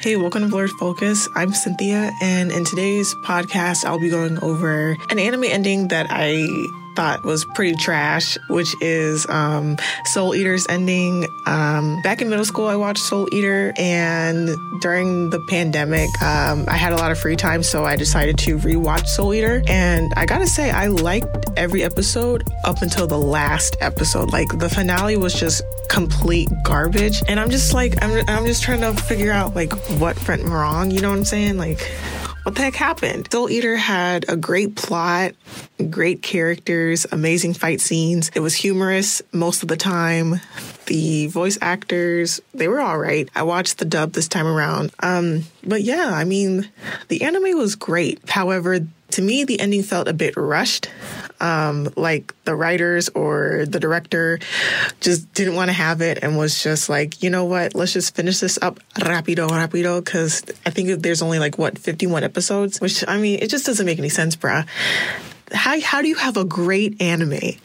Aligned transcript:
Hey, 0.00 0.16
welcome 0.16 0.48
to 0.48 0.48
Blerd 0.48 0.70
Focus. 0.78 1.28
I'm 1.34 1.52
Cynthia, 1.52 2.10
and 2.22 2.50
in 2.50 2.64
today's 2.64 3.14
podcast, 3.16 3.84
I'll 3.84 3.98
be 3.98 4.08
going 4.08 4.42
over 4.42 4.96
an 5.10 5.18
anime 5.18 5.44
ending 5.44 5.88
that 5.88 6.06
I 6.08 6.46
thought 6.94 7.24
was 7.24 7.44
pretty 7.44 7.74
trash, 7.76 8.38
which 8.48 8.74
is 8.80 9.26
um, 9.28 9.76
Soul 10.04 10.34
Eater's 10.34 10.66
ending. 10.68 11.26
Um, 11.46 12.00
back 12.02 12.20
in 12.20 12.28
middle 12.28 12.44
school, 12.44 12.66
I 12.66 12.76
watched 12.76 13.02
Soul 13.02 13.28
Eater, 13.32 13.72
and 13.76 14.50
during 14.80 15.30
the 15.30 15.40
pandemic, 15.48 16.08
um, 16.22 16.64
I 16.68 16.76
had 16.76 16.92
a 16.92 16.96
lot 16.96 17.10
of 17.10 17.18
free 17.18 17.36
time, 17.36 17.62
so 17.62 17.84
I 17.84 17.96
decided 17.96 18.38
to 18.38 18.58
rewatch 18.58 19.06
Soul 19.06 19.34
Eater. 19.34 19.62
And 19.66 20.12
I 20.16 20.26
gotta 20.26 20.46
say, 20.46 20.70
I 20.70 20.86
liked 20.86 21.46
every 21.56 21.82
episode 21.82 22.48
up 22.64 22.82
until 22.82 23.06
the 23.06 23.18
last 23.18 23.76
episode. 23.80 24.32
Like 24.32 24.48
the 24.58 24.68
finale 24.68 25.16
was 25.16 25.34
just 25.34 25.62
complete 25.88 26.48
garbage, 26.64 27.22
and 27.28 27.40
I'm 27.40 27.50
just 27.50 27.74
like, 27.74 28.02
I'm, 28.02 28.28
I'm 28.28 28.46
just 28.46 28.62
trying 28.62 28.80
to 28.80 28.94
figure 28.94 29.32
out 29.32 29.54
like 29.54 29.72
what 29.98 30.16
went 30.28 30.44
wrong. 30.44 30.90
You 30.90 31.00
know 31.00 31.10
what 31.10 31.18
I'm 31.18 31.24
saying? 31.24 31.56
Like 31.56 31.90
what 32.42 32.54
the 32.54 32.62
heck 32.62 32.74
happened? 32.74 33.30
Soul 33.30 33.50
Eater 33.50 33.76
had 33.76 34.24
a 34.28 34.36
great 34.36 34.76
plot, 34.76 35.32
great 35.90 36.22
characters, 36.22 37.06
amazing 37.12 37.54
fight 37.54 37.80
scenes. 37.80 38.30
It 38.34 38.40
was 38.40 38.54
humorous 38.54 39.22
most 39.32 39.62
of 39.62 39.68
the 39.68 39.76
time. 39.76 40.40
The 40.86 41.26
voice 41.28 41.58
actors, 41.60 42.40
they 42.52 42.66
were 42.66 42.80
all 42.80 42.98
right. 42.98 43.28
I 43.34 43.42
watched 43.42 43.78
the 43.78 43.84
dub 43.84 44.12
this 44.12 44.28
time 44.28 44.46
around. 44.46 44.92
Um, 45.00 45.44
but 45.62 45.82
yeah, 45.82 46.10
I 46.12 46.24
mean, 46.24 46.68
the 47.08 47.22
anime 47.22 47.56
was 47.56 47.76
great. 47.76 48.28
However, 48.28 48.80
to 49.12 49.22
me, 49.22 49.44
the 49.44 49.60
ending 49.60 49.82
felt 49.82 50.08
a 50.08 50.12
bit 50.12 50.36
rushed. 50.36 50.88
Um, 51.40 51.88
like 51.96 52.34
the 52.44 52.54
writers 52.54 53.08
or 53.10 53.64
the 53.66 53.80
director 53.80 54.40
just 55.00 55.32
didn't 55.32 55.54
want 55.54 55.70
to 55.70 55.72
have 55.72 56.02
it 56.02 56.18
and 56.22 56.36
was 56.36 56.62
just 56.62 56.90
like, 56.90 57.22
you 57.22 57.30
know 57.30 57.46
what, 57.46 57.74
let's 57.74 57.94
just 57.94 58.14
finish 58.14 58.40
this 58.40 58.58
up 58.60 58.78
rapido, 58.96 59.48
rapido, 59.48 60.04
because 60.04 60.44
I 60.66 60.70
think 60.70 61.02
there's 61.02 61.22
only 61.22 61.38
like, 61.38 61.56
what, 61.56 61.78
51 61.78 62.24
episodes? 62.24 62.78
Which, 62.78 63.02
I 63.08 63.16
mean, 63.16 63.38
it 63.40 63.48
just 63.48 63.64
doesn't 63.64 63.86
make 63.86 63.98
any 63.98 64.10
sense, 64.10 64.36
bruh 64.36 64.66
how 65.52 65.80
how 65.80 66.02
do 66.02 66.08
you 66.08 66.14
have 66.14 66.36
a 66.36 66.44
great 66.44 67.00
anime 67.02 67.56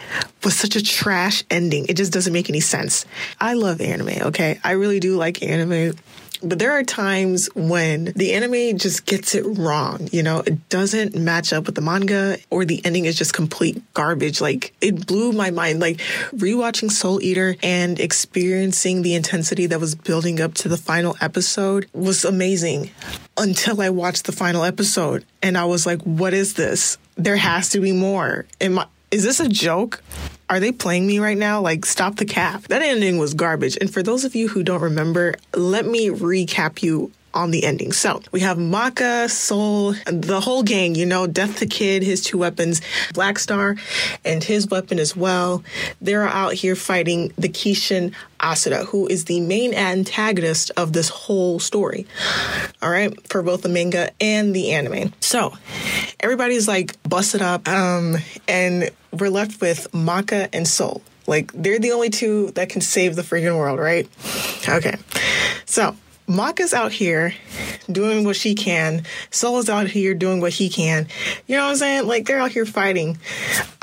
with 0.43 0.53
such 0.53 0.75
a 0.75 0.83
trash 0.83 1.43
ending? 1.49 1.85
It 1.87 1.97
just 1.97 2.11
doesn't 2.11 2.33
make 2.33 2.49
any 2.49 2.59
sense. 2.59 3.05
I 3.39 3.53
love 3.53 3.81
anime, 3.81 4.27
okay? 4.27 4.59
I 4.63 4.71
really 4.71 4.99
do 4.99 5.17
like 5.17 5.43
anime. 5.43 5.95
But 6.43 6.59
there 6.59 6.71
are 6.71 6.83
times 6.83 7.47
when 7.55 8.05
the 8.15 8.33
anime 8.33 8.77
just 8.77 9.05
gets 9.05 9.35
it 9.35 9.43
wrong. 9.43 10.07
You 10.11 10.23
know, 10.23 10.39
it 10.39 10.69
doesn't 10.69 11.15
match 11.15 11.53
up 11.53 11.65
with 11.65 11.75
the 11.75 11.81
manga 11.81 12.37
or 12.49 12.65
the 12.65 12.83
ending 12.85 13.05
is 13.05 13.17
just 13.17 13.33
complete 13.33 13.81
garbage. 13.93 14.41
Like 14.41 14.73
it 14.81 15.07
blew 15.07 15.31
my 15.31 15.51
mind. 15.51 15.79
Like 15.79 15.97
rewatching 16.35 16.91
Soul 16.91 17.21
Eater 17.21 17.55
and 17.63 17.99
experiencing 17.99 19.01
the 19.01 19.15
intensity 19.15 19.65
that 19.67 19.79
was 19.79 19.95
building 19.95 20.41
up 20.41 20.53
to 20.55 20.69
the 20.69 20.77
final 20.77 21.15
episode 21.21 21.87
was 21.93 22.25
amazing 22.25 22.91
until 23.37 23.81
I 23.81 23.89
watched 23.89 24.25
the 24.25 24.31
final 24.31 24.63
episode 24.63 25.25
and 25.41 25.57
I 25.57 25.65
was 25.65 25.85
like, 25.85 26.01
what 26.01 26.33
is 26.33 26.53
this? 26.53 26.97
There 27.15 27.37
has 27.37 27.69
to 27.69 27.79
be 27.79 27.91
more. 27.91 28.45
Am 28.61 28.79
I, 28.79 28.87
is 29.11 29.23
this 29.23 29.39
a 29.39 29.47
joke? 29.47 30.01
Are 30.49 30.59
they 30.59 30.71
playing 30.71 31.07
me 31.07 31.19
right 31.19 31.37
now? 31.37 31.59
Like, 31.59 31.85
stop 31.85 32.17
the 32.17 32.25
cap. 32.25 32.63
That 32.67 32.83
ending 32.83 33.17
was 33.17 33.33
garbage. 33.33 33.77
And 33.81 33.91
for 33.91 34.03
those 34.03 34.25
of 34.25 34.35
you 34.35 34.47
who 34.47 34.63
don't 34.63 34.81
remember, 34.81 35.35
let 35.55 35.85
me 35.85 36.09
recap 36.09 36.83
you 36.83 37.11
on 37.35 37.51
the 37.51 37.65
ending. 37.65 37.91
So 37.91 38.21
we 38.31 38.39
have 38.39 38.57
Maka, 38.57 39.29
Soul, 39.29 39.93
the 40.05 40.39
whole 40.39 40.63
gang, 40.63 40.95
you 40.95 41.05
know, 41.05 41.27
Death 41.27 41.59
the 41.59 41.67
Kid, 41.67 42.01
his 42.01 42.23
two 42.23 42.37
weapons, 42.37 42.81
Black 43.13 43.37
Star, 43.37 43.75
and 44.23 44.43
his 44.43 44.67
weapon 44.69 44.97
as 44.97 45.15
well. 45.15 45.63
They're 46.01 46.23
out 46.23 46.53
here 46.53 46.75
fighting 46.75 47.33
the 47.37 47.49
Kishin 47.49 48.13
Asura, 48.39 48.85
who 48.85 49.07
is 49.07 49.25
the 49.25 49.41
main 49.41 49.73
antagonist 49.73 50.71
of 50.77 50.93
this 50.93 51.09
whole 51.09 51.59
story. 51.59 52.07
All 52.81 52.89
right, 52.89 53.13
for 53.29 53.43
both 53.43 53.61
the 53.61 53.69
manga 53.69 54.11
and 54.21 54.55
the 54.55 54.71
anime. 54.71 55.13
So 55.19 55.53
everybody's 56.19 56.67
like 56.67 57.01
busted 57.03 57.41
up, 57.41 57.67
um, 57.67 58.17
and 58.47 58.89
we're 59.11 59.29
left 59.29 59.61
with 59.61 59.93
Maka 59.93 60.49
and 60.53 60.67
Soul. 60.67 61.01
Like 61.27 61.51
they're 61.53 61.79
the 61.79 61.91
only 61.91 62.09
two 62.09 62.51
that 62.51 62.69
can 62.69 62.81
save 62.81 63.15
the 63.15 63.23
freaking 63.23 63.57
world, 63.57 63.79
right? 63.79 64.07
Okay. 64.67 64.95
So 65.65 65.95
Maka's 66.27 66.73
out 66.73 66.91
here 66.91 67.33
doing 67.91 68.23
what 68.23 68.35
she 68.35 68.55
can. 68.55 69.03
Soul 69.31 69.59
is 69.59 69.69
out 69.69 69.87
here 69.87 70.13
doing 70.13 70.41
what 70.41 70.53
he 70.53 70.69
can. 70.69 71.07
You 71.47 71.57
know 71.57 71.63
what 71.63 71.71
I'm 71.71 71.75
saying? 71.77 72.07
Like 72.07 72.25
they're 72.25 72.39
out 72.39 72.51
here 72.51 72.65
fighting. 72.65 73.17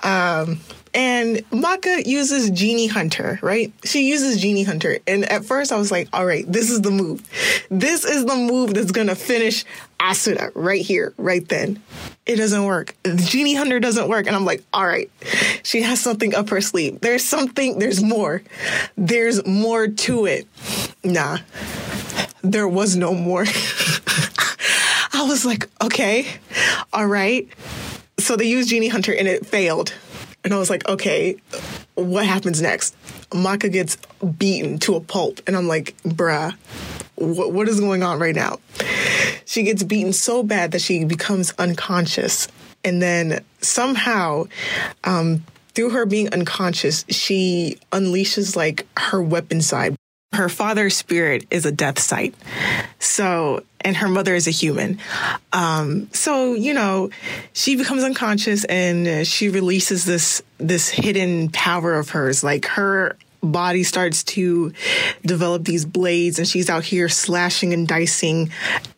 Um, 0.02 0.60
and 0.94 1.42
Maka 1.50 2.02
uses 2.04 2.50
Genie 2.50 2.86
Hunter, 2.86 3.38
right? 3.42 3.72
She 3.84 4.08
uses 4.08 4.40
Genie 4.40 4.64
Hunter. 4.64 4.98
And 5.06 5.24
at 5.24 5.44
first 5.44 5.72
I 5.72 5.76
was 5.76 5.90
like, 5.90 6.08
all 6.12 6.26
right, 6.26 6.44
this 6.46 6.70
is 6.70 6.82
the 6.82 6.90
move. 6.90 7.26
This 7.70 8.04
is 8.04 8.26
the 8.26 8.36
move 8.36 8.74
that's 8.74 8.92
going 8.92 9.06
to 9.06 9.14
finish 9.14 9.64
Asura 10.00 10.50
right 10.54 10.82
here, 10.82 11.14
right 11.16 11.48
then. 11.48 11.82
It 12.26 12.36
doesn't 12.36 12.64
work. 12.64 12.94
Genie 13.16 13.54
Hunter 13.54 13.80
doesn't 13.80 14.08
work. 14.08 14.26
And 14.26 14.36
I'm 14.36 14.44
like, 14.44 14.62
all 14.74 14.86
right, 14.86 15.10
she 15.62 15.80
has 15.82 15.98
something 16.00 16.34
up 16.34 16.50
her 16.50 16.60
sleeve. 16.60 17.00
There's 17.00 17.24
something, 17.24 17.78
there's 17.78 18.02
more. 18.02 18.42
There's 18.96 19.46
more 19.46 19.88
to 19.88 20.26
it. 20.26 20.46
Nah, 21.02 21.38
there 22.42 22.68
was 22.68 22.96
no 22.96 23.14
more. 23.14 23.44
I 25.12 25.24
was 25.26 25.44
like, 25.44 25.68
okay, 25.82 26.26
all 26.92 27.06
right. 27.06 27.48
So 28.18 28.36
they 28.36 28.46
used 28.46 28.68
Genie 28.68 28.88
Hunter 28.88 29.14
and 29.14 29.28
it 29.28 29.46
failed. 29.46 29.94
And 30.44 30.52
I 30.52 30.58
was 30.58 30.68
like, 30.68 30.86
okay, 30.88 31.36
what 31.94 32.26
happens 32.26 32.60
next? 32.60 32.96
Maka 33.32 33.68
gets 33.68 33.96
beaten 34.38 34.78
to 34.80 34.96
a 34.96 35.00
pulp. 35.00 35.40
And 35.46 35.56
I'm 35.56 35.68
like, 35.68 35.96
bruh, 36.02 36.54
what, 37.14 37.52
what 37.52 37.68
is 37.68 37.80
going 37.80 38.02
on 38.02 38.18
right 38.18 38.34
now? 38.34 38.58
She 39.44 39.62
gets 39.62 39.82
beaten 39.82 40.12
so 40.12 40.42
bad 40.42 40.72
that 40.72 40.80
she 40.80 41.04
becomes 41.04 41.52
unconscious. 41.58 42.48
And 42.84 43.00
then 43.00 43.44
somehow, 43.60 44.46
um, 45.04 45.44
through 45.74 45.90
her 45.90 46.06
being 46.06 46.32
unconscious, 46.32 47.04
she 47.08 47.78
unleashes 47.92 48.56
like 48.56 48.86
her 48.98 49.22
weapon 49.22 49.62
side 49.62 49.96
her 50.32 50.48
father's 50.48 50.96
spirit 50.96 51.46
is 51.50 51.66
a 51.66 51.72
Death 51.72 51.98
Scythe. 51.98 52.34
So, 52.98 53.64
and 53.80 53.96
her 53.96 54.08
mother 54.08 54.34
is 54.34 54.46
a 54.46 54.50
human. 54.50 54.98
Um, 55.52 56.08
so, 56.12 56.54
you 56.54 56.72
know, 56.72 57.10
she 57.52 57.76
becomes 57.76 58.02
unconscious 58.02 58.64
and 58.64 59.26
she 59.26 59.48
releases 59.48 60.04
this, 60.04 60.42
this 60.58 60.88
hidden 60.88 61.50
power 61.50 61.94
of 61.94 62.10
hers. 62.10 62.42
Like 62.42 62.66
her 62.66 63.16
body 63.42 63.82
starts 63.82 64.22
to 64.22 64.72
develop 65.26 65.64
these 65.64 65.84
blades 65.84 66.38
and 66.38 66.46
she's 66.46 66.70
out 66.70 66.84
here 66.84 67.08
slashing 67.08 67.72
and 67.72 67.88
dicing 67.88 68.50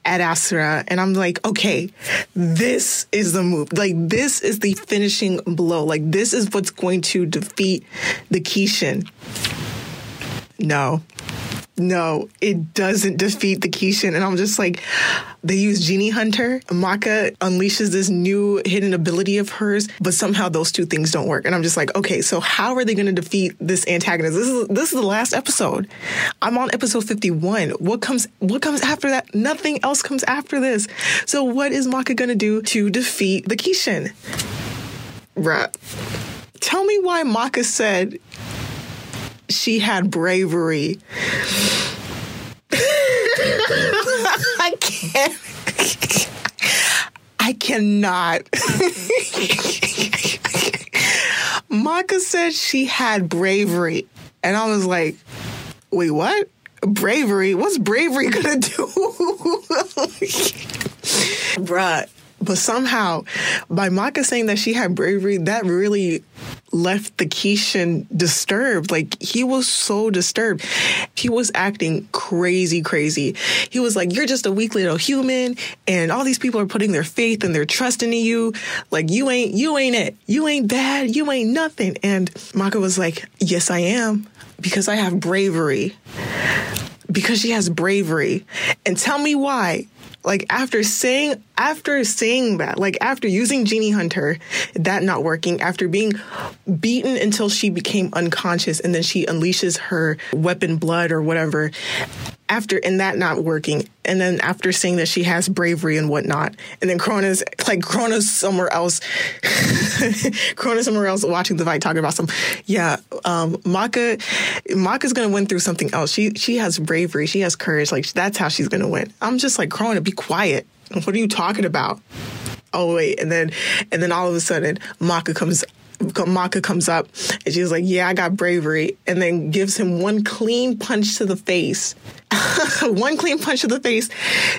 at 0.04 0.20
Asura. 0.20 0.84
And 0.86 1.00
I'm 1.00 1.14
like, 1.14 1.44
okay, 1.46 1.90
this 2.34 3.06
is 3.10 3.32
the 3.32 3.42
move. 3.42 3.72
Like, 3.72 3.94
this 3.96 4.42
is 4.42 4.60
the 4.60 4.74
finishing 4.74 5.38
blow. 5.46 5.84
Like, 5.84 6.08
this 6.10 6.32
is 6.32 6.50
what's 6.52 6.70
going 6.70 7.00
to 7.02 7.26
defeat 7.26 7.84
the 8.30 8.40
Kishin. 8.40 9.08
No, 10.58 11.02
no, 11.76 12.28
it 12.40 12.72
doesn't 12.72 13.16
defeat 13.16 13.60
the 13.60 13.68
Kishin. 13.68 14.14
And 14.14 14.22
I'm 14.22 14.36
just 14.36 14.58
like, 14.58 14.80
they 15.42 15.56
use 15.56 15.84
Genie 15.84 16.10
Hunter. 16.10 16.60
Maka 16.70 17.32
unleashes 17.40 17.90
this 17.90 18.08
new 18.08 18.62
hidden 18.64 18.94
ability 18.94 19.38
of 19.38 19.48
hers, 19.50 19.88
but 20.00 20.14
somehow 20.14 20.48
those 20.48 20.70
two 20.70 20.86
things 20.86 21.10
don't 21.10 21.26
work. 21.26 21.44
And 21.44 21.54
I'm 21.54 21.64
just 21.64 21.76
like, 21.76 21.94
okay, 21.96 22.22
so 22.22 22.38
how 22.38 22.76
are 22.76 22.84
they 22.84 22.94
going 22.94 23.06
to 23.06 23.12
defeat 23.12 23.56
this 23.58 23.86
antagonist? 23.88 24.36
This 24.36 24.46
is 24.46 24.68
this 24.68 24.92
is 24.92 25.00
the 25.00 25.06
last 25.06 25.32
episode. 25.32 25.88
I'm 26.40 26.56
on 26.58 26.70
episode 26.72 27.04
51. 27.04 27.70
What 27.70 28.00
comes 28.00 28.28
what 28.38 28.62
comes 28.62 28.80
after 28.80 29.10
that? 29.10 29.34
Nothing 29.34 29.82
else 29.82 30.00
comes 30.00 30.22
after 30.24 30.60
this. 30.60 30.86
So 31.26 31.42
what 31.42 31.72
is 31.72 31.88
Maka 31.88 32.14
going 32.14 32.30
to 32.30 32.36
do 32.36 32.62
to 32.62 32.88
defeat 32.88 33.48
the 33.48 33.56
Kishin? 33.56 34.12
Right. 35.34 35.76
Tell 36.60 36.84
me 36.84 36.98
why 37.00 37.24
Maka 37.24 37.64
said 37.64 38.18
she 39.54 39.78
had 39.78 40.10
bravery. 40.10 40.98
I 44.60 44.74
can't. 44.80 46.28
I 47.40 47.52
cannot. 47.52 48.48
Maka 51.68 52.20
said 52.20 52.52
she 52.54 52.86
had 52.86 53.28
bravery. 53.28 54.06
And 54.42 54.56
I 54.56 54.66
was 54.66 54.86
like, 54.86 55.16
wait, 55.90 56.10
what? 56.10 56.48
Bravery? 56.80 57.54
What's 57.54 57.78
bravery 57.78 58.30
gonna 58.30 58.58
do? 58.58 58.86
Bruh. 61.60 62.08
But 62.40 62.58
somehow, 62.58 63.24
by 63.70 63.88
Maka 63.88 64.24
saying 64.24 64.46
that 64.46 64.58
she 64.58 64.74
had 64.74 64.94
bravery, 64.94 65.38
that 65.38 65.64
really 65.64 66.22
left 66.72 67.18
the 67.18 67.26
Kishin 67.26 68.06
disturbed. 68.16 68.90
Like 68.90 69.20
he 69.22 69.44
was 69.44 69.68
so 69.68 70.10
disturbed. 70.10 70.64
He 71.14 71.28
was 71.28 71.50
acting 71.54 72.08
crazy, 72.12 72.82
crazy. 72.82 73.36
He 73.70 73.80
was 73.80 73.94
like, 73.96 74.12
You're 74.12 74.26
just 74.26 74.46
a 74.46 74.52
weak 74.52 74.74
little 74.74 74.96
human, 74.96 75.56
and 75.86 76.10
all 76.10 76.24
these 76.24 76.38
people 76.38 76.60
are 76.60 76.66
putting 76.66 76.92
their 76.92 77.04
faith 77.04 77.44
and 77.44 77.54
their 77.54 77.64
trust 77.64 78.02
into 78.02 78.16
you. 78.16 78.52
Like 78.90 79.10
you 79.10 79.30
ain't 79.30 79.54
you 79.54 79.76
ain't 79.78 79.96
it. 79.96 80.16
You 80.26 80.48
ain't 80.48 80.68
bad. 80.68 81.14
You 81.14 81.30
ain't 81.30 81.50
nothing. 81.50 81.96
And 82.02 82.30
Maka 82.54 82.80
was 82.80 82.98
like, 82.98 83.24
Yes, 83.38 83.70
I 83.70 83.78
am, 83.80 84.26
because 84.60 84.88
I 84.88 84.96
have 84.96 85.20
bravery. 85.20 85.94
because 87.10 87.40
she 87.40 87.50
has 87.50 87.68
bravery. 87.68 88.44
And 88.84 88.96
tell 88.96 89.18
me 89.18 89.34
why 89.34 89.86
like 90.24 90.46
after 90.50 90.82
saying 90.82 91.42
after 91.56 92.02
saying 92.04 92.58
that 92.58 92.78
like 92.78 92.96
after 93.00 93.28
using 93.28 93.64
genie 93.64 93.90
hunter 93.90 94.38
that 94.74 95.02
not 95.02 95.22
working 95.22 95.60
after 95.60 95.86
being 95.86 96.12
beaten 96.80 97.16
until 97.16 97.48
she 97.48 97.70
became 97.70 98.10
unconscious 98.14 98.80
and 98.80 98.94
then 98.94 99.02
she 99.02 99.26
unleashes 99.26 99.78
her 99.78 100.16
weapon 100.32 100.76
blood 100.76 101.12
or 101.12 101.22
whatever 101.22 101.70
after 102.48 102.78
and 102.84 103.00
that 103.00 103.16
not 103.16 103.42
working 103.42 103.88
and 104.04 104.20
then 104.20 104.38
after 104.40 104.70
saying 104.70 104.96
that 104.96 105.08
she 105.08 105.22
has 105.22 105.48
bravery 105.48 105.96
and 105.96 106.10
whatnot 106.10 106.54
and 106.80 106.90
then 106.90 106.98
Krona's 106.98 107.42
like 107.66 107.80
Krona's 107.80 108.30
somewhere 108.30 108.70
else 108.70 109.00
Krona's 109.40 110.84
somewhere 110.84 111.06
else 111.06 111.24
watching 111.24 111.56
the 111.56 111.64
fight 111.64 111.80
talking 111.80 111.98
about 111.98 112.14
some 112.14 112.28
yeah 112.66 112.96
um 113.24 113.56
Maka 113.64 114.18
Maka's 114.76 115.12
gonna 115.14 115.30
win 115.30 115.46
through 115.46 115.60
something 115.60 115.92
else. 115.94 116.12
She 116.12 116.30
she 116.34 116.56
has 116.58 116.78
bravery. 116.78 117.26
She 117.26 117.40
has 117.40 117.56
courage. 117.56 117.90
Like 117.90 118.06
that's 118.12 118.36
how 118.36 118.48
she's 118.48 118.68
gonna 118.68 118.88
win. 118.88 119.12
I'm 119.22 119.38
just 119.38 119.58
like 119.58 119.70
Krona 119.70 120.02
be 120.02 120.12
quiet. 120.12 120.66
What 120.92 121.08
are 121.08 121.18
you 121.18 121.28
talking 121.28 121.64
about? 121.64 122.00
Oh 122.72 122.94
wait 122.94 123.20
and 123.20 123.32
then 123.32 123.52
and 123.90 124.02
then 124.02 124.12
all 124.12 124.28
of 124.28 124.34
a 124.34 124.40
sudden 124.40 124.78
Maka 125.00 125.32
comes 125.32 125.64
Maka 126.26 126.60
comes 126.60 126.88
up 126.88 127.06
and 127.44 127.54
she's 127.54 127.70
like, 127.70 127.84
Yeah, 127.86 128.08
I 128.08 128.14
got 128.14 128.36
bravery. 128.36 128.96
And 129.06 129.20
then 129.20 129.50
gives 129.50 129.76
him 129.76 130.00
one 130.00 130.24
clean 130.24 130.78
punch 130.78 131.18
to 131.18 131.26
the 131.26 131.36
face. 131.36 131.94
one 132.82 133.16
clean 133.16 133.38
punch 133.38 133.62
to 133.62 133.66
the 133.66 133.80
face. 133.80 134.08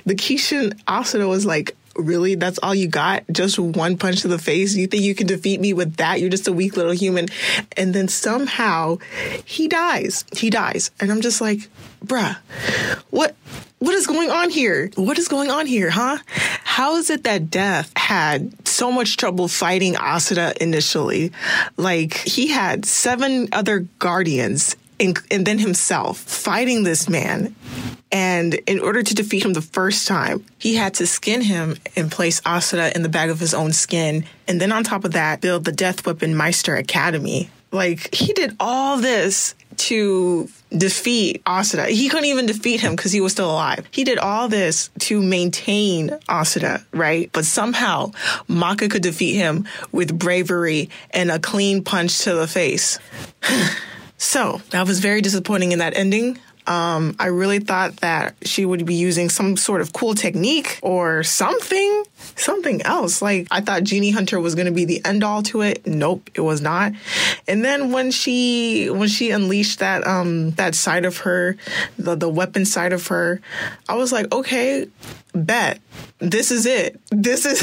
The 0.05 0.15
Kishin 0.15 0.79
Asura 0.87 1.27
was 1.27 1.45
like, 1.45 1.75
Really? 1.95 2.35
That's 2.35 2.59
all 2.59 2.75
you 2.75 2.87
got? 2.87 3.23
Just 3.31 3.57
one 3.57 3.97
punch 3.97 4.21
to 4.21 4.27
the 4.27 4.39
face? 4.39 4.75
You 4.75 4.87
think 4.87 5.03
you 5.03 5.15
can 5.15 5.27
defeat 5.27 5.61
me 5.61 5.73
with 5.73 5.95
that? 5.95 6.19
You're 6.19 6.29
just 6.29 6.47
a 6.47 6.53
weak 6.53 6.75
little 6.75 6.91
human. 6.91 7.27
And 7.77 7.93
then 7.93 8.09
somehow 8.09 8.97
he 9.45 9.69
dies. 9.69 10.25
He 10.35 10.49
dies. 10.49 10.91
And 10.99 11.09
I'm 11.09 11.21
just 11.21 11.39
like, 11.39 11.69
bruh, 12.05 12.35
what 13.11 13.35
what 13.79 13.93
is 13.93 14.07
going 14.07 14.31
on 14.31 14.49
here? 14.49 14.89
What 14.95 15.19
is 15.19 15.27
going 15.27 15.51
on 15.51 15.67
here, 15.67 15.89
huh? 15.89 16.17
How 16.63 16.95
is 16.95 17.09
it 17.09 17.23
that 17.23 17.51
Death 17.51 17.91
had 17.95 18.64
so 18.75 18.91
much 18.91 19.17
trouble 19.17 19.47
fighting 19.47 19.95
Asura 19.95 20.53
initially? 20.59 21.31
Like, 21.77 22.13
he 22.17 22.47
had 22.47 22.85
seven 22.85 23.49
other 23.51 23.87
guardians 23.99 24.75
and, 24.99 25.17
and 25.31 25.45
then 25.45 25.59
himself 25.59 26.19
fighting 26.19 26.83
this 26.83 27.09
man. 27.09 27.55
And 28.11 28.53
in 28.53 28.79
order 28.79 29.03
to 29.03 29.15
defeat 29.15 29.43
him 29.43 29.53
the 29.53 29.61
first 29.61 30.07
time, 30.07 30.45
he 30.57 30.75
had 30.75 30.93
to 30.95 31.07
skin 31.07 31.41
him 31.41 31.75
and 31.95 32.11
place 32.11 32.41
Asura 32.45 32.91
in 32.95 33.01
the 33.01 33.09
bag 33.09 33.29
of 33.29 33.39
his 33.39 33.53
own 33.53 33.73
skin. 33.73 34.25
And 34.47 34.61
then 34.61 34.71
on 34.71 34.83
top 34.83 35.03
of 35.03 35.13
that, 35.13 35.41
build 35.41 35.65
the 35.65 35.71
Death 35.71 36.05
Weapon 36.05 36.35
Meister 36.35 36.75
Academy. 36.75 37.49
Like, 37.71 38.13
he 38.13 38.31
did 38.31 38.55
all 38.59 38.97
this 38.97 39.55
to 39.77 40.47
defeat 40.77 41.41
Asura. 41.45 41.87
He 41.87 42.09
couldn't 42.09 42.25
even 42.25 42.45
defeat 42.45 42.81
him 42.81 42.95
because 42.95 43.11
he 43.11 43.21
was 43.21 43.31
still 43.31 43.51
alive. 43.51 43.87
He 43.91 44.03
did 44.03 44.17
all 44.17 44.47
this 44.47 44.89
to 44.99 45.21
maintain 45.21 46.17
Asura, 46.29 46.85
right? 46.91 47.29
But 47.31 47.45
somehow 47.45 48.11
Maka 48.47 48.89
could 48.89 49.03
defeat 49.03 49.35
him 49.35 49.67
with 49.91 50.17
bravery 50.17 50.89
and 51.11 51.31
a 51.31 51.39
clean 51.39 51.83
punch 51.83 52.19
to 52.19 52.33
the 52.33 52.47
face. 52.47 52.99
so 54.17 54.61
that 54.71 54.87
was 54.87 54.99
very 54.99 55.21
disappointing 55.21 55.71
in 55.71 55.79
that 55.79 55.95
ending. 55.95 56.39
Um, 56.67 57.15
I 57.19 57.27
really 57.27 57.59
thought 57.59 57.97
that 57.97 58.35
she 58.43 58.65
would 58.65 58.85
be 58.85 58.95
using 58.95 59.29
some 59.29 59.57
sort 59.57 59.81
of 59.81 59.93
cool 59.93 60.15
technique 60.15 60.79
or 60.81 61.23
something, 61.23 62.03
something 62.35 62.81
else. 62.81 63.21
Like 63.21 63.47
I 63.51 63.61
thought 63.61 63.83
Genie 63.83 64.11
Hunter 64.11 64.39
was 64.39 64.55
going 64.55 64.65
to 64.65 64.71
be 64.71 64.85
the 64.85 65.03
end 65.05 65.23
all 65.23 65.43
to 65.43 65.61
it. 65.61 65.85
Nope, 65.85 66.29
it 66.33 66.41
was 66.41 66.61
not. 66.61 66.93
And 67.47 67.63
then 67.63 67.91
when 67.91 68.11
she 68.11 68.89
when 68.89 69.07
she 69.07 69.31
unleashed 69.31 69.79
that 69.79 70.05
um 70.07 70.51
that 70.51 70.75
side 70.75 71.05
of 71.05 71.19
her, 71.19 71.57
the 71.97 72.15
the 72.15 72.29
weapon 72.29 72.65
side 72.65 72.93
of 72.93 73.07
her, 73.07 73.41
I 73.87 73.95
was 73.95 74.11
like, 74.11 74.33
okay, 74.33 74.87
bet 75.35 75.81
this 76.19 76.49
is 76.51 76.65
it. 76.65 76.99
This 77.11 77.45
is 77.45 77.59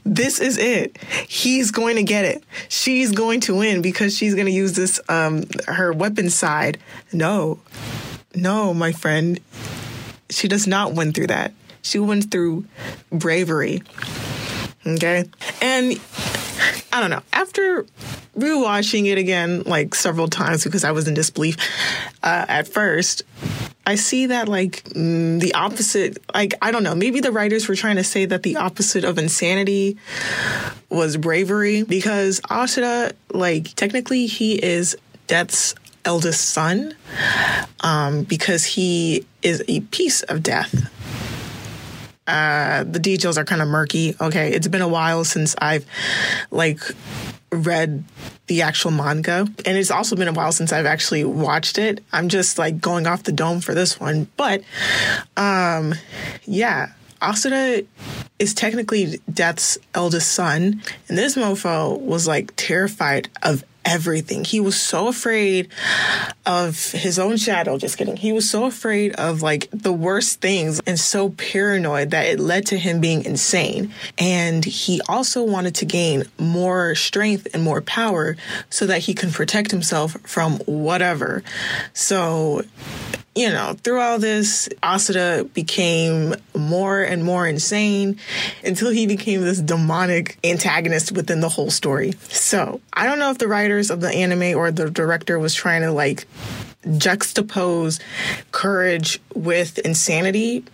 this 0.04 0.40
is 0.40 0.58
it. 0.58 0.98
He's 1.28 1.70
going 1.70 1.96
to 1.96 2.02
get 2.02 2.24
it. 2.24 2.44
She's 2.68 3.12
going 3.12 3.40
to 3.40 3.56
win 3.56 3.82
because 3.82 4.16
she's 4.16 4.34
going 4.34 4.46
to 4.46 4.52
use 4.52 4.74
this 4.74 5.00
um 5.08 5.44
her 5.66 5.92
weapon 5.92 6.30
side. 6.30 6.78
No. 7.12 7.60
No, 8.34 8.74
my 8.74 8.92
friend. 8.92 9.40
She 10.28 10.48
does 10.48 10.66
not 10.66 10.92
win 10.92 11.12
through 11.12 11.28
that. 11.28 11.52
She 11.82 11.98
wins 11.98 12.26
through 12.26 12.66
bravery. 13.10 13.82
Okay? 14.84 15.24
And 15.62 16.00
I 16.92 17.00
don't 17.00 17.10
know. 17.10 17.22
After 17.32 17.86
rewatching 18.36 19.06
it 19.06 19.18
again 19.18 19.62
like 19.62 19.94
several 19.94 20.28
times 20.28 20.64
because 20.64 20.84
I 20.84 20.92
was 20.92 21.08
in 21.08 21.14
disbelief 21.14 21.56
uh, 22.22 22.44
at 22.48 22.68
first, 22.68 23.22
I 23.86 23.94
see 23.94 24.26
that 24.26 24.48
like 24.48 24.82
mm, 24.90 25.40
the 25.40 25.54
opposite, 25.54 26.18
like, 26.34 26.54
I 26.60 26.72
don't 26.72 26.82
know, 26.82 26.96
maybe 26.96 27.20
the 27.20 27.30
writers 27.30 27.68
were 27.68 27.76
trying 27.76 27.96
to 27.96 28.04
say 28.04 28.26
that 28.26 28.42
the 28.42 28.56
opposite 28.56 29.04
of 29.04 29.16
insanity 29.16 29.96
was 30.90 31.16
bravery 31.16 31.84
because 31.84 32.40
Asura, 32.50 33.12
like, 33.32 33.74
technically 33.76 34.26
he 34.26 34.62
is 34.62 34.96
Death's 35.28 35.76
eldest 36.04 36.50
son 36.50 36.94
um, 37.80 38.24
because 38.24 38.64
he 38.64 39.24
is 39.42 39.62
a 39.68 39.80
piece 39.80 40.22
of 40.22 40.42
Death. 40.42 40.90
Uh, 42.26 42.82
the 42.82 42.98
details 42.98 43.38
are 43.38 43.44
kind 43.44 43.62
of 43.62 43.68
murky. 43.68 44.16
Okay, 44.20 44.52
it's 44.52 44.66
been 44.66 44.82
a 44.82 44.88
while 44.88 45.24
since 45.24 45.54
I've 45.58 45.86
like 46.50 46.80
read 47.52 48.02
the 48.46 48.62
actual 48.62 48.90
manga. 48.90 49.46
And 49.64 49.78
it's 49.78 49.90
also 49.90 50.16
been 50.16 50.28
a 50.28 50.32
while 50.32 50.52
since 50.52 50.72
I've 50.72 50.86
actually 50.86 51.24
watched 51.24 51.78
it. 51.78 52.02
I'm 52.12 52.28
just 52.28 52.58
like 52.58 52.80
going 52.80 53.06
off 53.06 53.24
the 53.24 53.32
dome 53.32 53.60
for 53.60 53.74
this 53.74 53.98
one. 53.98 54.28
But 54.36 54.62
um 55.36 55.94
yeah, 56.44 56.92
Asura 57.20 57.82
is 58.38 58.54
technically 58.54 59.20
Death's 59.32 59.78
eldest 59.94 60.32
son. 60.32 60.82
And 61.08 61.18
this 61.18 61.36
mofo 61.36 61.98
was 62.00 62.26
like 62.26 62.52
terrified 62.56 63.28
of 63.42 63.64
everything. 63.86 64.44
He 64.44 64.60
was 64.60 64.78
so 64.78 65.08
afraid 65.08 65.68
of 66.44 66.90
his 66.90 67.18
own 67.18 67.36
shadow. 67.36 67.78
Just 67.78 67.96
kidding. 67.96 68.16
He 68.16 68.32
was 68.32 68.50
so 68.50 68.64
afraid 68.64 69.14
of 69.14 69.40
like 69.40 69.68
the 69.72 69.92
worst 69.92 70.40
things 70.40 70.80
and 70.86 70.98
so 70.98 71.30
paranoid 71.30 72.10
that 72.10 72.26
it 72.26 72.40
led 72.40 72.66
to 72.66 72.78
him 72.78 73.00
being 73.00 73.24
insane. 73.24 73.92
And 74.18 74.64
he 74.64 75.00
also 75.08 75.42
wanted 75.44 75.76
to 75.76 75.84
gain 75.86 76.24
more 76.38 76.94
strength 76.94 77.46
and 77.54 77.62
more 77.62 77.80
power 77.80 78.36
so 78.68 78.86
that 78.86 79.00
he 79.02 79.14
can 79.14 79.30
protect 79.30 79.70
himself 79.70 80.16
from 80.22 80.58
whatever. 80.66 81.42
So 81.94 82.62
you 83.36 83.50
know, 83.50 83.76
through 83.84 84.00
all 84.00 84.18
this, 84.18 84.68
Asura 84.82 85.44
became 85.44 86.34
more 86.54 87.02
and 87.02 87.22
more 87.22 87.46
insane 87.46 88.18
until 88.64 88.90
he 88.90 89.06
became 89.06 89.42
this 89.42 89.60
demonic 89.60 90.38
antagonist 90.42 91.12
within 91.12 91.40
the 91.40 91.48
whole 91.50 91.70
story. 91.70 92.14
So 92.28 92.80
I 92.94 93.04
don't 93.06 93.18
know 93.18 93.30
if 93.30 93.36
the 93.36 93.46
writers 93.46 93.90
of 93.90 94.00
the 94.00 94.08
anime 94.08 94.56
or 94.58 94.70
the 94.70 94.90
director 94.90 95.38
was 95.38 95.54
trying 95.54 95.82
to 95.82 95.92
like 95.92 96.26
juxtapose 96.86 98.00
courage 98.52 99.20
with 99.34 99.78
insanity. 99.80 100.64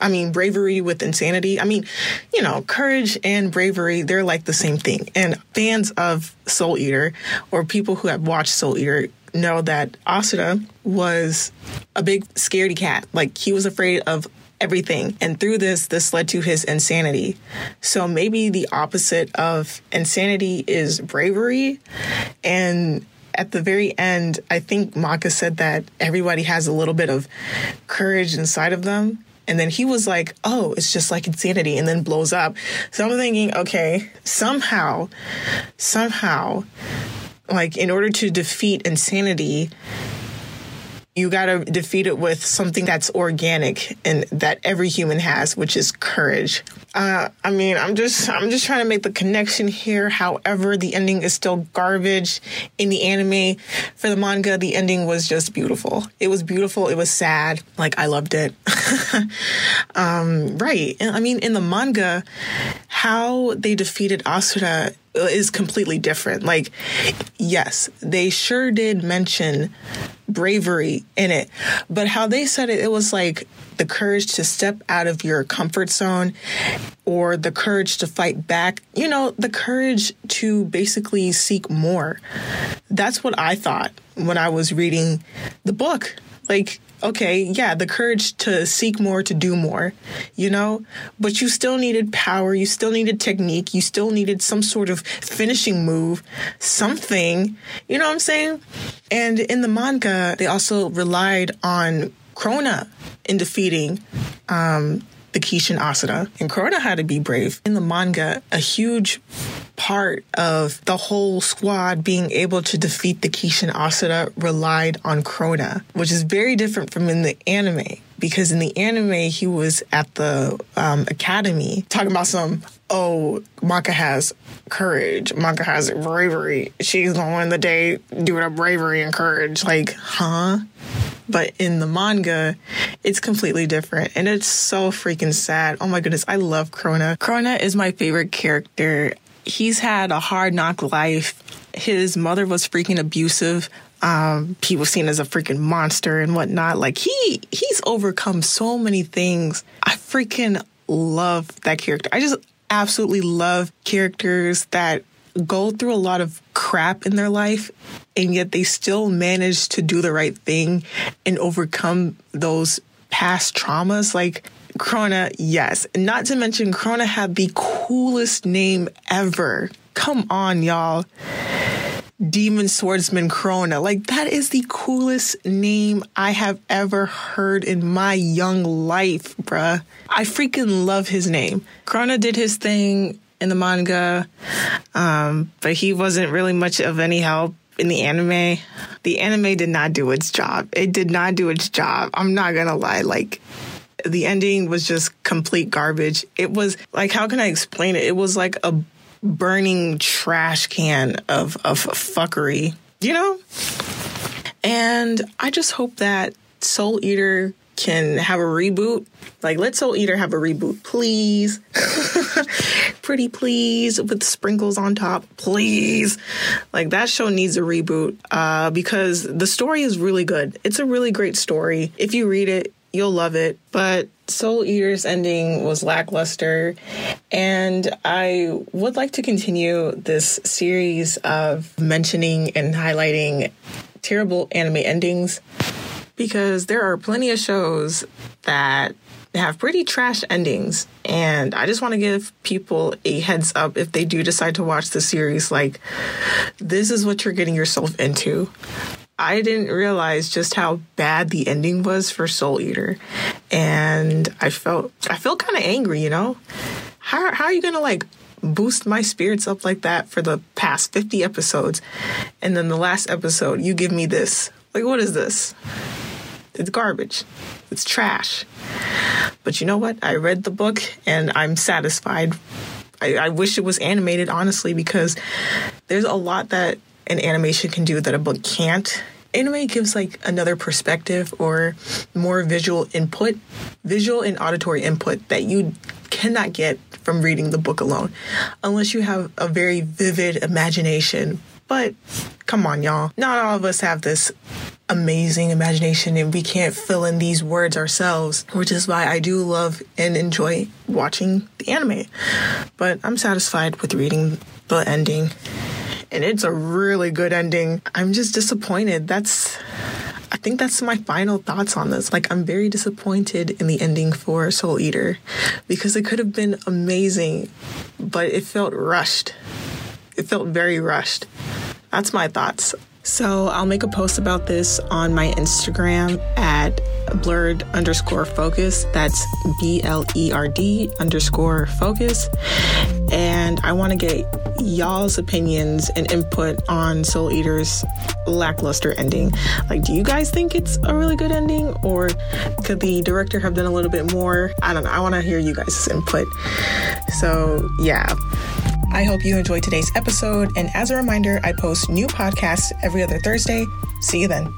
I 0.00 0.08
mean, 0.08 0.32
bravery 0.32 0.80
with 0.80 1.02
insanity. 1.02 1.60
I 1.60 1.64
mean, 1.64 1.84
you 2.34 2.42
know, 2.42 2.62
courage 2.62 3.18
and 3.24 3.50
bravery, 3.50 4.02
they're 4.02 4.24
like 4.24 4.44
the 4.44 4.52
same 4.52 4.76
thing. 4.76 5.08
And 5.14 5.42
fans 5.54 5.90
of 5.92 6.34
Soul 6.46 6.78
Eater 6.78 7.12
or 7.50 7.64
people 7.64 7.96
who 7.96 8.08
have 8.08 8.26
watched 8.26 8.52
Soul 8.52 8.76
Eater 8.78 9.08
know 9.38 9.62
that 9.62 9.96
Asura 10.06 10.60
was 10.84 11.52
a 11.96 12.02
big 12.02 12.26
scaredy 12.34 12.76
cat. 12.76 13.06
Like 13.12 13.38
he 13.38 13.52
was 13.52 13.66
afraid 13.66 14.00
of 14.06 14.26
everything. 14.60 15.16
And 15.20 15.38
through 15.38 15.58
this, 15.58 15.86
this 15.86 16.12
led 16.12 16.28
to 16.28 16.40
his 16.40 16.64
insanity. 16.64 17.36
So 17.80 18.08
maybe 18.08 18.50
the 18.50 18.68
opposite 18.72 19.34
of 19.36 19.80
insanity 19.92 20.64
is 20.66 21.00
bravery. 21.00 21.80
And 22.42 23.06
at 23.34 23.52
the 23.52 23.62
very 23.62 23.96
end, 23.96 24.40
I 24.50 24.58
think 24.58 24.96
Maka 24.96 25.30
said 25.30 25.58
that 25.58 25.84
everybody 26.00 26.42
has 26.42 26.66
a 26.66 26.72
little 26.72 26.94
bit 26.94 27.08
of 27.08 27.28
courage 27.86 28.36
inside 28.36 28.72
of 28.72 28.82
them. 28.82 29.24
And 29.46 29.58
then 29.58 29.70
he 29.70 29.86
was 29.86 30.06
like, 30.06 30.34
oh, 30.44 30.74
it's 30.74 30.92
just 30.92 31.10
like 31.10 31.26
insanity, 31.26 31.78
and 31.78 31.88
then 31.88 32.02
blows 32.02 32.34
up. 32.34 32.54
So 32.90 33.08
I'm 33.08 33.16
thinking, 33.16 33.54
okay, 33.56 34.10
somehow, 34.22 35.08
somehow, 35.78 36.64
like 37.48 37.76
in 37.76 37.90
order 37.90 38.10
to 38.10 38.30
defeat 38.30 38.82
insanity, 38.82 39.70
you 41.18 41.28
got 41.28 41.46
to 41.46 41.64
defeat 41.64 42.06
it 42.06 42.16
with 42.16 42.44
something 42.44 42.84
that's 42.84 43.10
organic 43.10 43.98
and 44.04 44.22
that 44.30 44.60
every 44.62 44.88
human 44.88 45.18
has, 45.18 45.56
which 45.56 45.76
is 45.76 45.90
courage. 45.90 46.62
Uh, 46.94 47.28
I 47.44 47.50
mean, 47.50 47.76
I'm 47.76 47.96
just 47.96 48.28
I'm 48.28 48.50
just 48.50 48.64
trying 48.64 48.80
to 48.80 48.84
make 48.84 49.02
the 49.02 49.10
connection 49.10 49.68
here. 49.68 50.08
However, 50.08 50.76
the 50.76 50.94
ending 50.94 51.22
is 51.22 51.34
still 51.34 51.66
garbage 51.72 52.40
in 52.78 52.88
the 52.88 53.02
anime. 53.02 53.58
For 53.96 54.08
the 54.08 54.16
manga, 54.16 54.56
the 54.56 54.74
ending 54.74 55.06
was 55.06 55.28
just 55.28 55.52
beautiful. 55.52 56.06
It 56.20 56.28
was 56.28 56.42
beautiful. 56.42 56.88
It 56.88 56.96
was 56.96 57.10
sad. 57.10 57.62
Like 57.76 57.98
I 57.98 58.06
loved 58.06 58.34
it. 58.34 58.54
um, 59.94 60.56
right. 60.58 60.96
I 61.00 61.20
mean, 61.20 61.40
in 61.40 61.52
the 61.52 61.60
manga, 61.60 62.22
how 62.86 63.54
they 63.54 63.74
defeated 63.74 64.22
Asura 64.24 64.92
is 65.26 65.50
completely 65.50 65.98
different. 65.98 66.42
Like, 66.42 66.70
yes, 67.38 67.90
they 68.00 68.30
sure 68.30 68.70
did 68.70 69.02
mention 69.02 69.74
bravery 70.28 71.04
in 71.16 71.30
it. 71.30 71.48
But 71.88 72.08
how 72.08 72.26
they 72.26 72.46
said 72.46 72.70
it, 72.70 72.80
it 72.80 72.90
was 72.90 73.12
like 73.12 73.48
the 73.78 73.86
courage 73.86 74.34
to 74.34 74.44
step 74.44 74.82
out 74.88 75.06
of 75.06 75.24
your 75.24 75.44
comfort 75.44 75.90
zone 75.90 76.34
or 77.04 77.36
the 77.36 77.52
courage 77.52 77.98
to 77.98 78.06
fight 78.06 78.46
back. 78.46 78.82
You 78.94 79.08
know, 79.08 79.32
the 79.38 79.48
courage 79.48 80.12
to 80.28 80.64
basically 80.66 81.32
seek 81.32 81.70
more. 81.70 82.20
That's 82.90 83.24
what 83.24 83.38
I 83.38 83.54
thought 83.54 83.92
when 84.16 84.36
I 84.36 84.48
was 84.48 84.72
reading 84.72 85.22
the 85.64 85.72
book. 85.72 86.16
Like, 86.48 86.80
okay, 87.02 87.42
yeah, 87.42 87.74
the 87.74 87.86
courage 87.86 88.36
to 88.38 88.66
seek 88.66 89.00
more, 89.00 89.22
to 89.22 89.34
do 89.34 89.56
more, 89.56 89.92
you 90.34 90.50
know? 90.50 90.84
But 91.18 91.40
you 91.40 91.48
still 91.48 91.78
needed 91.78 92.12
power, 92.12 92.54
you 92.54 92.66
still 92.66 92.90
needed 92.90 93.20
technique, 93.20 93.74
you 93.74 93.80
still 93.80 94.10
needed 94.10 94.42
some 94.42 94.62
sort 94.62 94.90
of 94.90 95.00
finishing 95.00 95.84
move, 95.84 96.22
something, 96.58 97.56
you 97.88 97.98
know 97.98 98.06
what 98.06 98.12
I'm 98.12 98.18
saying? 98.18 98.60
And 99.10 99.38
in 99.38 99.60
the 99.62 99.68
manga, 99.68 100.36
they 100.38 100.46
also 100.46 100.90
relied 100.90 101.52
on 101.62 102.12
Krona 102.34 102.88
in 103.24 103.36
defeating 103.36 104.00
um, 104.48 105.06
the 105.32 105.40
Kishin 105.40 105.78
Asura. 105.78 106.28
And 106.40 106.50
Krona 106.50 106.78
had 106.80 106.96
to 106.98 107.04
be 107.04 107.18
brave. 107.18 107.60
In 107.64 107.74
the 107.74 107.80
manga, 107.80 108.42
a 108.52 108.58
huge 108.58 109.20
part 109.78 110.24
of 110.34 110.84
the 110.84 110.96
whole 110.96 111.40
squad 111.40 112.04
being 112.04 112.30
able 112.32 112.60
to 112.60 112.76
defeat 112.76 113.22
the 113.22 113.28
Kishin 113.28 113.72
Asura 113.72 114.30
relied 114.36 114.98
on 115.04 115.22
Krona, 115.22 115.82
which 115.94 116.10
is 116.12 116.24
very 116.24 116.56
different 116.56 116.92
from 116.92 117.08
in 117.08 117.22
the 117.22 117.38
anime. 117.46 117.86
Because 118.18 118.50
in 118.50 118.58
the 118.58 118.76
anime, 118.76 119.30
he 119.30 119.46
was 119.46 119.84
at 119.92 120.12
the 120.16 120.58
um, 120.76 121.02
academy 121.02 121.84
talking 121.88 122.10
about 122.10 122.26
some, 122.26 122.62
oh, 122.90 123.44
Maka 123.62 123.92
has 123.92 124.34
courage. 124.68 125.32
Maka 125.34 125.62
has 125.62 125.92
bravery. 125.92 126.72
She's 126.80 127.12
gonna 127.12 127.36
win 127.36 127.48
the 127.48 127.58
day 127.58 127.98
doing 128.24 128.42
to 128.42 128.50
bravery 128.50 129.02
and 129.02 129.12
courage. 129.12 129.64
Like, 129.64 129.94
huh? 129.94 130.58
But 131.28 131.52
in 131.60 131.78
the 131.78 131.86
manga, 131.86 132.56
it's 133.04 133.20
completely 133.20 133.68
different. 133.68 134.16
And 134.16 134.26
it's 134.26 134.46
so 134.46 134.90
freaking 134.90 135.32
sad. 135.32 135.76
Oh 135.80 135.86
my 135.86 136.00
goodness, 136.00 136.24
I 136.26 136.36
love 136.36 136.72
Krona. 136.72 137.16
Krona 137.18 137.60
is 137.60 137.76
my 137.76 137.92
favorite 137.92 138.32
character. 138.32 139.14
He's 139.48 139.78
had 139.78 140.12
a 140.12 140.20
hard 140.20 140.54
knock 140.54 140.82
life. 140.82 141.42
His 141.74 142.16
mother 142.16 142.46
was 142.46 142.68
freaking 142.68 142.98
abusive. 142.98 143.68
Um, 144.02 144.56
he 144.62 144.76
was 144.76 144.90
seen 144.90 145.08
as 145.08 145.18
a 145.18 145.24
freaking 145.24 145.58
monster 145.58 146.20
and 146.20 146.34
whatnot. 146.34 146.78
Like 146.78 146.98
he 146.98 147.40
he's 147.50 147.80
overcome 147.86 148.42
so 148.42 148.78
many 148.78 149.02
things. 149.02 149.64
I 149.82 149.96
freaking 149.96 150.62
love 150.86 151.60
that 151.62 151.78
character. 151.78 152.08
I 152.12 152.20
just 152.20 152.36
absolutely 152.70 153.22
love 153.22 153.72
characters 153.84 154.66
that 154.66 155.04
go 155.46 155.70
through 155.70 155.94
a 155.94 155.96
lot 155.96 156.20
of 156.20 156.42
crap 156.54 157.06
in 157.06 157.16
their 157.16 157.28
life 157.28 157.70
and 158.16 158.34
yet 158.34 158.52
they 158.52 158.64
still 158.64 159.08
manage 159.08 159.68
to 159.68 159.82
do 159.82 160.02
the 160.02 160.12
right 160.12 160.36
thing 160.38 160.82
and 161.24 161.38
overcome 161.38 162.16
those 162.32 162.80
past 163.10 163.56
traumas 163.56 164.14
like 164.14 164.50
Krona, 164.76 165.34
yes. 165.38 165.86
Not 165.96 166.26
to 166.26 166.36
mention 166.36 166.72
Krona 166.72 167.06
had 167.06 167.34
the 167.34 167.50
coolest 167.54 168.44
name 168.44 168.88
ever. 169.08 169.70
Come 169.94 170.26
on, 170.30 170.62
y'all. 170.62 171.04
Demon 172.30 172.66
Swordsman 172.66 173.28
Krona. 173.28 173.80
Like, 173.80 174.08
that 174.08 174.26
is 174.26 174.50
the 174.50 174.64
coolest 174.68 175.36
name 175.44 176.02
I 176.16 176.32
have 176.32 176.58
ever 176.68 177.06
heard 177.06 177.62
in 177.62 177.86
my 177.86 178.14
young 178.14 178.64
life, 178.64 179.36
bruh. 179.36 179.82
I 180.08 180.24
freaking 180.24 180.84
love 180.84 181.08
his 181.08 181.28
name. 181.28 181.64
Krona 181.86 182.18
did 182.18 182.34
his 182.34 182.56
thing 182.56 183.20
in 183.40 183.48
the 183.48 183.54
manga, 183.54 184.26
um, 184.94 185.52
but 185.60 185.74
he 185.74 185.92
wasn't 185.92 186.32
really 186.32 186.52
much 186.52 186.80
of 186.80 186.98
any 186.98 187.20
help 187.20 187.54
in 187.78 187.86
the 187.86 188.02
anime. 188.02 188.58
The 189.04 189.20
anime 189.20 189.56
did 189.56 189.68
not 189.68 189.92
do 189.92 190.10
its 190.10 190.32
job. 190.32 190.68
It 190.72 190.90
did 190.90 191.12
not 191.12 191.36
do 191.36 191.48
its 191.50 191.68
job. 191.68 192.10
I'm 192.14 192.34
not 192.34 192.54
gonna 192.54 192.76
lie. 192.76 193.02
Like, 193.02 193.40
the 194.04 194.26
ending 194.26 194.68
was 194.68 194.86
just 194.86 195.22
complete 195.22 195.70
garbage. 195.70 196.24
It 196.36 196.52
was 196.52 196.76
like, 196.92 197.12
how 197.12 197.28
can 197.28 197.40
I 197.40 197.46
explain 197.46 197.96
it? 197.96 198.04
It 198.04 198.16
was 198.16 198.36
like 198.36 198.56
a 198.62 198.74
burning 199.22 199.98
trash 199.98 200.66
can 200.68 201.16
of, 201.28 201.56
of 201.64 201.78
fuckery, 201.84 202.74
you 203.00 203.12
know? 203.12 203.38
And 204.62 205.22
I 205.38 205.50
just 205.50 205.72
hope 205.72 205.96
that 205.96 206.34
Soul 206.60 207.00
Eater 207.02 207.54
can 207.78 208.18
have 208.18 208.40
a 208.40 208.44
reboot. 208.44 209.06
Like, 209.40 209.58
let 209.58 209.76
Soul 209.76 209.96
Eater 209.96 210.16
have 210.16 210.32
a 210.32 210.36
reboot, 210.36 210.82
please. 210.82 211.60
Pretty 213.02 213.28
please, 213.28 214.02
with 214.02 214.24
sprinkles 214.24 214.76
on 214.76 214.96
top, 214.96 215.24
please. 215.36 216.18
Like, 216.72 216.90
that 216.90 217.08
show 217.08 217.28
needs 217.28 217.56
a 217.56 217.60
reboot 217.60 218.18
uh, 218.32 218.70
because 218.70 219.22
the 219.22 219.46
story 219.46 219.82
is 219.82 219.96
really 219.96 220.24
good. 220.24 220.58
It's 220.64 220.80
a 220.80 220.84
really 220.84 221.12
great 221.12 221.36
story. 221.36 221.92
If 221.96 222.14
you 222.14 222.28
read 222.28 222.48
it, 222.48 222.74
you'll 222.98 223.12
love 223.12 223.34
it. 223.34 223.58
But 223.72 224.08
Soul 224.26 224.64
Eater's 224.64 225.06
ending 225.06 225.64
was 225.64 225.82
lackluster, 225.82 226.74
and 227.32 227.88
I 228.04 228.60
would 228.72 228.96
like 228.96 229.12
to 229.12 229.22
continue 229.22 229.92
this 229.92 230.38
series 230.44 231.16
of 231.18 231.78
mentioning 231.80 232.50
and 232.50 232.74
highlighting 232.74 233.52
terrible 234.02 234.48
anime 234.52 234.76
endings 234.76 235.40
because 236.16 236.66
there 236.66 236.82
are 236.82 236.96
plenty 236.98 237.30
of 237.30 237.38
shows 237.38 238.04
that 238.42 238.94
have 239.34 239.58
pretty 239.58 239.84
trash 239.84 240.24
endings. 240.28 240.86
And 241.04 241.54
I 241.54 241.66
just 241.66 241.80
want 241.80 241.92
to 241.92 241.98
give 241.98 242.32
people 242.42 242.94
a 243.04 243.20
heads 243.20 243.52
up 243.54 243.76
if 243.76 243.92
they 243.92 244.04
do 244.04 244.22
decide 244.22 244.56
to 244.56 244.64
watch 244.64 244.90
the 244.90 245.00
series 245.00 245.50
like, 245.50 245.80
this 246.58 246.90
is 246.90 247.06
what 247.06 247.24
you're 247.24 247.34
getting 247.34 247.54
yourself 247.54 247.98
into. 248.00 248.50
I 249.18 249.42
didn't 249.42 249.74
realize 249.74 250.28
just 250.28 250.54
how 250.54 250.80
bad 250.94 251.30
the 251.30 251.48
ending 251.48 251.82
was 251.82 252.10
for 252.10 252.28
Soul 252.28 252.60
Eater. 252.60 252.98
And 253.50 254.32
I 254.40 254.50
felt 254.50 254.92
I 255.10 255.16
felt 255.16 255.40
kind 255.40 255.56
of 255.56 255.64
angry, 255.64 256.00
you 256.00 256.10
know? 256.10 256.36
How 256.98 257.32
how 257.34 257.46
are 257.46 257.52
you 257.52 257.60
going 257.60 257.74
to 257.74 257.80
like 257.80 258.04
boost 258.42 258.86
my 258.86 259.02
spirits 259.02 259.48
up 259.48 259.64
like 259.64 259.80
that 259.80 260.08
for 260.08 260.22
the 260.22 260.40
past 260.54 260.92
50 260.92 261.24
episodes 261.24 261.82
and 262.40 262.56
then 262.56 262.68
the 262.68 262.76
last 262.76 263.10
episode 263.10 263.60
you 263.60 263.74
give 263.74 263.90
me 263.90 264.06
this? 264.06 264.50
Like 264.72 264.84
what 264.84 265.00
is 265.00 265.14
this? 265.14 265.54
It's 266.54 266.70
garbage. 266.70 267.24
It's 267.72 267.84
trash. 267.84 268.44
But 269.42 269.60
you 269.60 269.66
know 269.66 269.78
what? 269.78 269.98
I 270.02 270.14
read 270.14 270.44
the 270.44 270.50
book 270.50 270.80
and 271.06 271.32
I'm 271.34 271.56
satisfied. 271.56 272.34
I, 273.00 273.16
I 273.16 273.28
wish 273.28 273.58
it 273.58 273.64
was 273.64 273.78
animated, 273.78 274.28
honestly, 274.28 274.74
because 274.74 275.16
there's 275.86 276.04
a 276.04 276.14
lot 276.14 276.48
that 276.48 276.78
an 277.08 277.24
animation 277.24 277.70
can 277.70 277.84
do 277.84 278.00
that 278.00 278.14
a 278.14 278.18
book 278.18 278.42
can't. 278.42 279.02
Anime 279.34 279.66
gives 279.66 279.94
like 279.94 280.18
another 280.26 280.56
perspective 280.56 281.34
or 281.38 281.74
more 282.14 282.42
visual 282.44 282.86
input, 282.92 283.36
visual 283.84 284.22
and 284.22 284.38
auditory 284.38 284.82
input 284.82 285.26
that 285.28 285.42
you 285.42 285.74
cannot 286.10 286.52
get 286.52 286.78
from 287.02 287.22
reading 287.22 287.50
the 287.50 287.58
book 287.58 287.80
alone, 287.80 288.12
unless 288.62 288.94
you 288.94 289.02
have 289.02 289.30
a 289.36 289.48
very 289.48 289.80
vivid 289.80 290.36
imagination. 290.36 291.40
But 291.66 291.94
come 292.46 292.66
on, 292.66 292.82
y'all. 292.82 293.12
Not 293.16 293.38
all 293.38 293.56
of 293.56 293.64
us 293.64 293.80
have 293.80 294.00
this 294.00 294.32
amazing 294.88 295.50
imagination 295.50 296.16
and 296.16 296.32
we 296.32 296.42
can't 296.42 296.74
fill 296.74 297.04
in 297.04 297.18
these 297.18 297.44
words 297.44 297.76
ourselves, 297.76 298.46
which 298.52 298.72
is 298.72 298.88
why 298.88 299.06
I 299.06 299.18
do 299.18 299.42
love 299.42 299.82
and 299.98 300.16
enjoy 300.16 300.68
watching 300.86 301.46
the 301.58 301.68
anime. 301.68 302.04
But 302.78 303.00
I'm 303.04 303.18
satisfied 303.18 303.76
with 303.82 303.92
reading 303.92 304.38
the 304.68 304.88
ending 304.88 305.30
and 306.10 306.24
it's 306.24 306.44
a 306.44 306.52
really 306.52 307.10
good 307.10 307.32
ending. 307.32 307.82
I'm 307.94 308.12
just 308.12 308.34
disappointed. 308.34 309.08
That's 309.08 309.58
I 310.30 310.36
think 310.36 310.60
that's 310.60 310.82
my 310.82 310.96
final 310.96 311.38
thoughts 311.38 311.76
on 311.76 311.90
this. 311.90 312.12
Like, 312.12 312.30
I'm 312.30 312.44
very 312.44 312.68
disappointed 312.68 313.60
in 313.60 313.66
the 313.66 313.80
ending 313.80 314.12
for 314.12 314.50
Soul 314.50 314.78
Eater 314.78 315.18
because 315.66 315.96
it 315.96 316.04
could 316.04 316.18
have 316.18 316.32
been 316.32 316.58
amazing, 316.66 317.50
but 317.98 318.26
it 318.26 318.44
felt 318.44 318.74
rushed. 318.74 319.34
It 320.16 320.24
felt 320.24 320.48
very 320.48 320.80
rushed. 320.80 321.26
That's 321.90 322.12
my 322.12 322.28
thoughts. 322.28 322.74
So 323.02 323.46
I'll 323.48 323.66
make 323.66 323.82
a 323.82 323.88
post 323.88 324.18
about 324.18 324.46
this 324.46 324.80
on 324.90 325.14
my 325.14 325.28
Instagram 325.32 326.20
at 326.36 326.76
blerd 327.22 327.70
underscore 327.72 328.26
focus. 328.26 328.84
That's 328.92 329.24
B 329.60 329.80
L 329.82 330.04
E 330.14 330.30
R 330.30 330.46
D 330.46 330.90
underscore 331.00 331.66
focus. 331.66 332.28
And 333.10 333.58
I 333.60 333.72
want 333.72 333.92
to 333.92 333.96
get 333.96 334.47
y'all's 334.60 335.18
opinions 335.18 335.90
and 335.96 336.10
input 336.10 336.60
on 336.68 337.04
Soul 337.04 337.32
Eater's 337.32 337.84
lackluster 338.26 338.92
ending. 338.94 339.32
Like, 339.68 339.84
do 339.84 339.92
you 339.92 340.02
guys 340.02 340.30
think 340.30 340.54
it's 340.54 340.78
a 340.84 340.94
really 340.94 341.16
good 341.16 341.32
ending, 341.32 341.74
or 341.82 342.08
could 342.64 342.80
the 342.80 343.02
director 343.02 343.38
have 343.40 343.54
done 343.54 343.66
a 343.66 343.72
little 343.72 343.90
bit 343.90 344.12
more? 344.12 344.52
I 344.62 344.74
don't 344.74 344.84
know. 344.84 344.90
I 344.90 345.00
want 345.00 345.14
to 345.14 345.20
hear 345.22 345.38
you 345.38 345.54
guys' 345.54 345.88
input. 345.88 346.26
So, 347.20 347.68
yeah. 347.80 348.14
I 348.90 349.04
hope 349.04 349.22
you 349.24 349.36
enjoyed 349.36 349.62
today's 349.62 349.92
episode. 349.94 350.56
And 350.56 350.70
as 350.74 350.90
a 350.90 350.96
reminder, 350.96 351.40
I 351.44 351.52
post 351.52 351.90
new 351.90 352.06
podcasts 352.06 352.72
every 352.82 353.02
other 353.02 353.18
Thursday. 353.18 353.66
See 354.00 354.20
you 354.20 354.28
then. 354.28 354.54